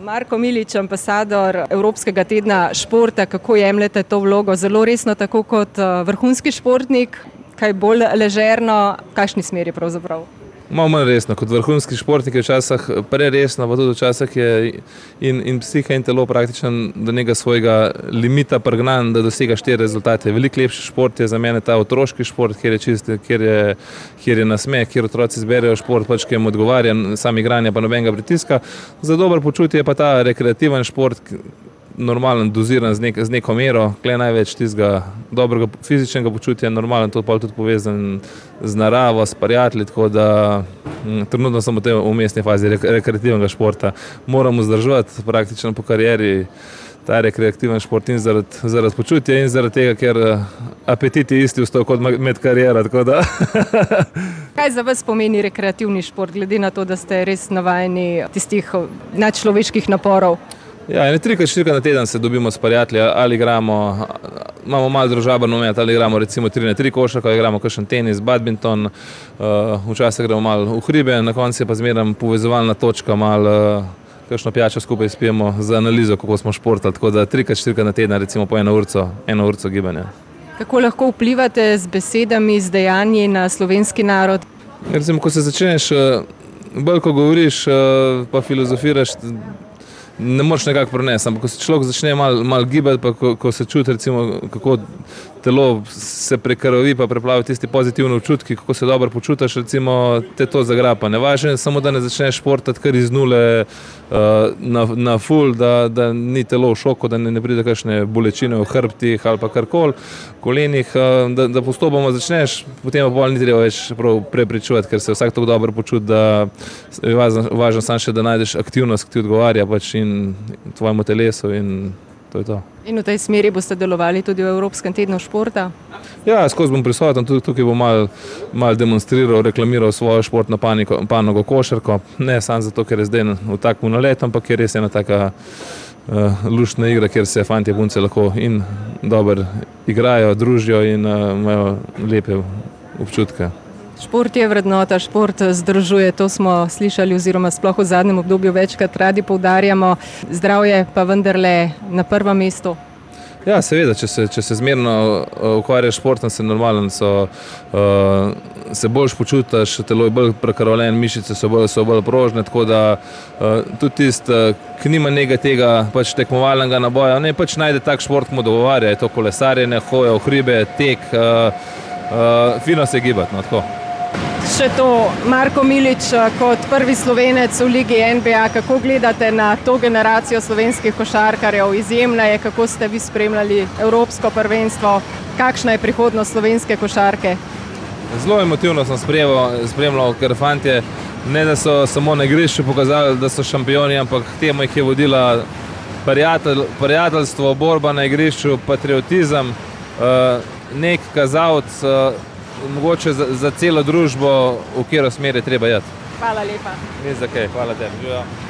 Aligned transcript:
Marko 0.00 0.38
Milič, 0.38 0.74
ambasador 0.80 1.66
Evropskega 1.70 2.24
tedna 2.24 2.74
športa, 2.74 3.26
kako 3.26 3.56
jemljete 3.56 4.02
to 4.02 4.18
vlogo? 4.18 4.56
Zelo 4.56 4.84
resno, 4.84 5.14
tako 5.14 5.42
kot 5.42 5.78
eh, 5.78 6.02
vrhunski 6.08 6.52
športnik, 6.52 7.18
kaj 7.60 7.72
bolj 7.76 8.06
ležerno, 8.16 8.96
v 9.10 9.14
kakšni 9.14 9.44
smeri 9.44 9.76
pravzaprav? 9.76 10.24
Malo 10.70 10.88
manj 10.88 11.08
resno, 11.08 11.34
kot 11.34 11.50
vrhunski 11.50 11.96
športnik 11.98 12.34
je 12.34 12.42
včasih 12.44 12.84
preresno, 13.10 13.66
pa 13.66 13.74
tudi 13.76 13.90
včasih 13.96 14.36
je 14.36 14.50
in, 15.20 15.40
in 15.42 15.56
psiha 15.58 15.96
in 15.98 16.04
telo 16.06 16.22
praktično 16.30 16.70
do 16.94 17.12
nekega 17.12 17.34
svojega 17.34 17.74
limita 18.12 18.60
pregnan, 18.62 19.10
da 19.12 19.22
dosegaš 19.26 19.64
te 19.66 19.74
rezultate. 19.76 20.30
Veliko 20.32 20.60
lepši 20.60 20.84
šport 20.86 21.20
je 21.20 21.26
za 21.28 21.38
mene 21.42 21.60
ta 21.60 21.74
otroški 21.76 22.24
šport, 22.24 22.60
kjer 22.60 22.76
je 22.76 22.82
čist, 22.86 23.10
kjer 23.26 23.42
je, 23.42 23.74
kjer 24.22 24.38
je 24.38 24.46
nasmeh, 24.46 24.86
kjer 24.88 25.10
otroci 25.10 25.42
zberejo 25.42 25.74
šport, 25.80 26.06
pač 26.06 26.28
ki 26.28 26.38
jim 26.38 26.46
odgovarja, 26.46 26.94
sam 27.18 27.38
igranje 27.42 27.72
pa 27.72 27.82
nobenega 27.82 28.14
pritiska. 28.14 28.60
Za 29.02 29.16
dobro 29.16 29.40
počutje 29.40 29.82
je 29.82 29.88
pa 29.90 29.98
ta 29.98 30.12
rekreativen 30.22 30.86
šport, 30.86 31.34
normalen, 31.96 32.50
doziran 32.52 32.94
z, 32.94 33.00
nek, 33.00 33.24
z 33.24 33.30
neko 33.30 33.54
mero, 33.54 33.92
kle 34.02 34.16
največ 34.20 34.54
tistega 34.58 35.02
dobrega 35.30 35.68
fizičnega 35.86 36.30
počutja, 36.30 36.70
normalen 36.70 37.10
to 37.10 37.22
pa 37.22 37.38
tudi 37.38 37.54
povezan 37.56 38.20
z 38.62 38.76
naravo, 38.76 39.26
s 39.26 39.34
prijatelji, 39.34 39.86
tako 39.90 40.08
da 40.08 40.28
m, 41.06 41.24
trenutno 41.30 41.62
sem 41.62 41.76
v 41.76 41.84
tej 41.84 41.98
umestni 42.00 42.42
fazi 42.42 42.74
rek, 42.74 42.84
rekreativnega 43.00 43.48
športa. 43.48 43.92
Moram 44.26 44.58
vzdrževati 44.58 45.26
praktično 45.26 45.72
po 45.72 45.82
karieri 45.82 46.46
ta 47.06 47.20
rekreativen 47.20 47.80
šport 47.80 48.08
in 48.08 48.18
zaradi, 48.18 48.60
zaradi 48.62 48.96
počutja 48.96 49.40
in 49.40 49.48
zaradi 49.48 49.74
tega, 49.74 49.94
ker 49.98 50.18
apetit 50.86 51.32
je 51.32 51.40
isti 51.44 51.64
vstal 51.64 51.84
kot 51.88 52.00
med 52.00 52.38
kariero. 52.38 52.84
Kaj 54.58 54.70
za 54.70 54.84
vas 54.86 55.02
pomeni 55.02 55.42
rekreativni 55.42 56.02
šport, 56.02 56.32
glede 56.32 56.58
na 56.58 56.70
to, 56.70 56.84
da 56.84 56.96
ste 56.96 57.24
res 57.24 57.48
navajeni 57.50 58.26
tistih 58.34 58.68
nadčloveških 59.16 59.88
naporov? 59.88 60.38
Ja, 60.90 61.04
ne 61.10 61.18
trikrat, 61.18 61.48
štirikrat 61.48 61.74
na 61.74 61.80
teden 61.80 62.06
se 62.06 62.18
dobimo 62.18 62.50
s 62.50 62.58
prijatelji 62.58 63.02
ali 63.14 63.34
igramo, 63.34 64.06
imamo 64.66 64.88
malo 64.88 65.08
družaben 65.08 65.50
moment, 65.50 65.78
ali 65.78 65.92
igramo 65.92 66.18
recimo 66.18 66.48
tri 66.48 66.64
na 66.66 66.74
tri 66.74 66.90
košarko, 66.90 67.30
igramo 67.30 67.58
kakšen 67.58 67.86
tenis, 67.86 68.20
badminton, 68.20 68.86
uh, 68.86 69.90
včasih 69.90 70.26
gremo 70.26 70.40
malo 70.40 70.64
v 70.64 70.80
hribe, 70.80 71.22
na 71.22 71.32
koncu 71.32 71.62
je 71.62 71.66
pa 71.66 71.74
zmeraj 71.74 72.14
povezovalna 72.20 72.74
točka, 72.74 73.14
malo 73.14 73.78
uh, 73.78 73.84
kakšno 74.28 74.50
pijačo 74.50 74.80
skupaj 74.80 75.08
spijemo 75.08 75.54
za 75.60 75.76
analizo, 75.76 76.16
kako 76.16 76.36
smo 76.36 76.52
športali, 76.52 76.94
tako 76.94 77.10
da 77.10 77.26
trikrat, 77.26 77.58
štirikrat 77.58 77.86
na 77.86 77.92
teden, 77.92 78.20
recimo 78.20 78.46
po 78.46 78.58
eno 78.58 78.74
urco, 78.74 79.08
eno 79.26 79.46
urco 79.46 79.68
gibanja. 79.68 80.04
Kako 80.58 80.80
lahko 80.80 81.08
vplivate 81.08 81.78
z 81.78 81.86
besedami, 81.86 82.60
z 82.60 82.70
dejanji 82.70 83.28
na 83.28 83.48
slovenski 83.48 84.02
narod? 84.02 84.40
Recimo, 84.92 85.20
ko 85.20 85.30
se 85.30 85.40
začneš, 85.40 85.88
bolj 86.74 87.00
ko 87.00 87.12
govoriš, 87.12 87.64
pa 88.32 88.40
filozofiraš, 88.40 89.14
ne 90.20 90.42
moreš 90.42 90.66
nekako 90.66 90.90
prenesti. 90.90 91.28
Ampak, 91.28 91.42
ko 91.42 91.48
se 91.48 91.60
človek 91.60 91.86
začne 91.88 92.14
malo 92.14 92.44
mal 92.44 92.64
gibati, 92.64 93.00
pa 93.02 93.12
ko, 93.12 93.36
ko 93.36 93.52
se 93.52 93.64
čuti, 93.64 93.92
recimo, 93.92 94.40
kako 94.52 94.78
telo 95.42 95.82
se 95.90 96.38
prekrvi, 96.38 96.94
pa 96.94 97.06
preplavi 97.06 97.44
tisti 97.44 97.66
pozitivni 97.66 98.16
občutki, 98.16 98.56
kako 98.56 98.74
se 98.74 98.86
dobro 98.86 99.10
počutiš, 99.10 99.54
recimo, 99.54 100.22
te 100.36 100.46
to 100.46 100.62
zagrapa. 100.64 101.08
Ne 101.08 101.18
je 101.42 101.56
samo, 101.56 101.80
da 101.80 101.90
ne 101.90 102.00
začneš 102.00 102.36
športati 102.36 102.80
kar 102.80 102.94
iz 102.94 103.10
nule 103.10 103.64
uh, 103.64 104.16
na, 104.58 104.86
na 104.94 105.18
full, 105.18 105.54
da, 105.54 105.88
da 105.88 106.12
ni 106.12 106.44
telo 106.44 106.72
v 106.72 106.76
šoku, 106.76 107.08
da 107.08 107.18
ne, 107.18 107.30
ne 107.30 107.40
pride 107.40 107.64
kakšne 107.64 108.04
bolečine 108.06 108.56
v 108.56 108.64
hrbtih 108.64 109.26
ali 109.26 109.38
pa 109.38 109.48
karkoli, 109.48 109.92
kolenih, 110.40 110.92
uh, 110.94 111.32
da, 111.34 111.48
da 111.48 111.62
postopoma 111.62 112.12
začneš, 112.12 112.64
potem 112.82 113.06
pa 113.06 113.14
bolj 113.14 113.34
ni 113.34 113.44
treba 113.44 113.64
več 113.64 113.80
prepričovati, 114.32 114.88
ker 114.90 115.00
se 115.00 115.12
vsak 115.12 115.34
tako 115.34 115.46
dobro 115.46 115.72
počuti, 115.72 116.06
da 116.06 116.48
je 117.02 117.14
važno, 117.14 117.48
važno 117.50 117.80
samo 117.80 117.98
še, 117.98 118.12
da 118.12 118.26
najdeš 118.26 118.56
aktivnost, 118.60 119.08
ki 119.08 119.12
ti 119.12 119.24
odgovarja 119.24 119.66
pač 119.66 119.94
in 120.00 120.34
tvojemu 120.78 121.04
telesu 121.04 121.54
in 121.54 121.74
to 122.32 122.38
je 122.38 122.44
to. 122.44 122.62
In 122.86 122.98
v 122.98 123.04
tej 123.04 123.18
smeri 123.18 123.50
boste 123.50 123.76
delovali 123.76 124.22
tudi 124.22 124.42
v 124.42 124.54
Evropskem 124.54 124.92
tednu 124.92 125.18
športa? 125.18 125.70
Ja, 126.24 126.48
skozi 126.48 126.72
bom 126.72 126.82
prisoten, 126.82 127.26
tudi 127.26 127.44
tukaj 127.44 127.64
bom 127.64 127.78
malo 127.78 128.08
mal 128.52 128.76
demonstriral, 128.76 129.42
reklamiral 129.42 129.92
svojo 129.92 130.22
športno 130.22 130.56
paniko, 130.56 131.02
panogo 131.08 131.42
košarko. 131.42 132.00
Ne 132.18 132.40
samo 132.40 132.62
zato, 132.62 132.84
ker 132.84 132.98
je 132.98 133.10
zdaj 133.10 133.24
v 133.42 133.58
takem 133.60 133.92
naletu, 133.92 134.24
ampak 134.24 134.46
ker 134.46 134.60
je 134.60 134.64
res 134.64 134.76
ena 134.78 134.88
taka 134.88 135.30
uh, 135.30 136.46
luštna 136.46 136.88
igra, 136.88 137.08
kjer 137.08 137.26
se 137.26 137.44
fanti 137.44 137.70
in 137.70 137.76
punce 137.76 138.00
lahko 138.00 138.32
in 138.36 138.62
dobro 139.02 139.44
igrajo, 139.86 140.34
družijo 140.34 140.82
in 140.84 141.06
uh, 141.06 141.32
imajo 141.36 141.76
lepe 142.06 142.42
občutke. 143.00 143.50
Šport 144.00 144.36
je 144.36 144.48
vrednota, 144.48 144.98
šport 144.98 145.42
združuje, 145.52 146.12
to 146.12 146.28
smo 146.28 146.68
slišali, 146.68 147.14
oziroma 147.14 147.50
sploh 147.50 147.78
v 147.78 147.84
zadnjem 147.84 148.18
obdobju 148.18 148.52
večkrat 148.52 148.96
radi 148.96 149.22
poudarjamo. 149.22 149.96
Zdravje 150.30 150.86
pa 150.94 151.02
vendarle 151.02 151.70
na 151.90 152.04
prvem 152.04 152.36
mestu. 152.36 152.76
Ja, 153.46 153.62
seveda, 153.64 153.94
če 153.96 154.06
se, 154.08 154.26
če 154.28 154.42
se 154.44 154.54
zmerno 154.56 154.92
ukvarjaš 155.60 155.94
s 155.94 156.00
športom, 156.00 156.30
se 156.30 156.44
normalno 156.44 156.90
so, 156.92 157.26
uh, 157.72 158.72
se 158.72 158.88
boljš 158.88 159.14
počutiš, 159.16 159.78
telo 159.88 160.04
je 160.08 160.14
bolj 160.16 160.32
prekrvljeno, 160.40 160.96
mišice 160.96 161.34
so 161.34 161.48
bolj, 161.48 161.68
so 161.72 161.84
bolj 161.84 162.02
prožne. 162.04 162.44
Tako 162.44 162.64
da 162.68 162.82
uh, 162.96 163.60
tudi 163.80 163.94
tisti, 164.02 164.40
ki 164.82 164.92
nima 164.92 165.12
nekaj 165.12 165.40
tega 165.44 165.74
pač 165.92 166.12
tekmovalnega 166.16 166.80
naboja, 166.80 167.18
ne 167.20 167.32
pač 167.36 167.56
najde 167.60 167.84
tak 167.84 168.04
šport, 168.04 168.32
mu 168.32 168.44
dogovarja. 168.44 168.92
Je 168.92 169.00
to 169.04 169.12
kolesarjenje, 169.12 169.84
hoja 169.88 170.16
v 170.16 170.24
hribe, 170.28 170.58
tek, 170.80 171.12
uh, 171.12 171.76
uh, 172.10 172.60
fino 172.64 172.86
se 172.86 173.00
gibati. 173.00 173.36
No, 173.36 173.64
še 174.60 174.68
to, 174.76 175.08
Marko 175.24 175.62
Milič, 175.64 176.10
kot 176.36 176.66
prvi 176.68 176.92
slovenec 176.92 177.54
v 177.64 177.68
Ligi 177.80 177.96
NBA, 177.96 178.42
kako 178.52 178.76
gledate 178.84 179.30
na 179.32 179.54
to 179.56 179.78
generacijo 179.80 180.40
slovenskih 180.40 180.92
košarkarjev? 180.94 181.72
Izjemna 181.74 182.26
je, 182.28 182.38
kako 182.44 182.66
ste 182.68 182.88
vi 182.88 183.00
spremljali 183.00 183.62
Evropsko 183.80 184.28
prvenstvo, 184.30 184.98
kakšna 185.38 185.72
je 185.72 185.80
prihodnost 185.80 186.32
slovenske 186.36 186.76
košarke? 186.76 187.36
Zelo 188.20 188.40
emotivno 188.42 188.84
sem 188.84 189.00
spremljal, 189.72 190.12
ker 190.20 190.36
fantje 190.36 190.82
ne 191.32 191.44
da 191.48 191.56
so 191.56 191.86
samo 191.86 192.14
na 192.14 192.28
igrišču 192.28 192.64
pokazali, 192.64 193.16
da 193.16 193.32
so 193.32 193.42
šampioni, 193.42 193.96
ampak 193.96 194.28
temu 194.40 194.68
jih 194.68 194.76
je 194.76 194.82
vodila 194.82 195.24
prijatelj, 196.04 196.66
prijateljstvo, 196.80 197.54
borba 197.54 197.96
na 197.96 198.04
igrišču, 198.04 198.58
patriotizem, 198.66 199.54
nek 200.76 201.00
kazalec 201.14 201.80
mogoče 202.74 203.12
za, 203.12 203.26
za 203.30 203.50
celo 203.50 203.82
družbo, 203.82 204.58
v 204.76 204.84
katero 204.84 205.10
smer 205.10 205.36
je 205.36 205.42
treba 205.42 205.68
iti. 205.68 205.86
Hvala 206.18 206.42
lepa. 206.42 206.70
Ni 207.04 207.14
za 207.14 207.26
kaj, 207.26 207.48
hvala 207.48 207.74
tebi. 207.74 208.12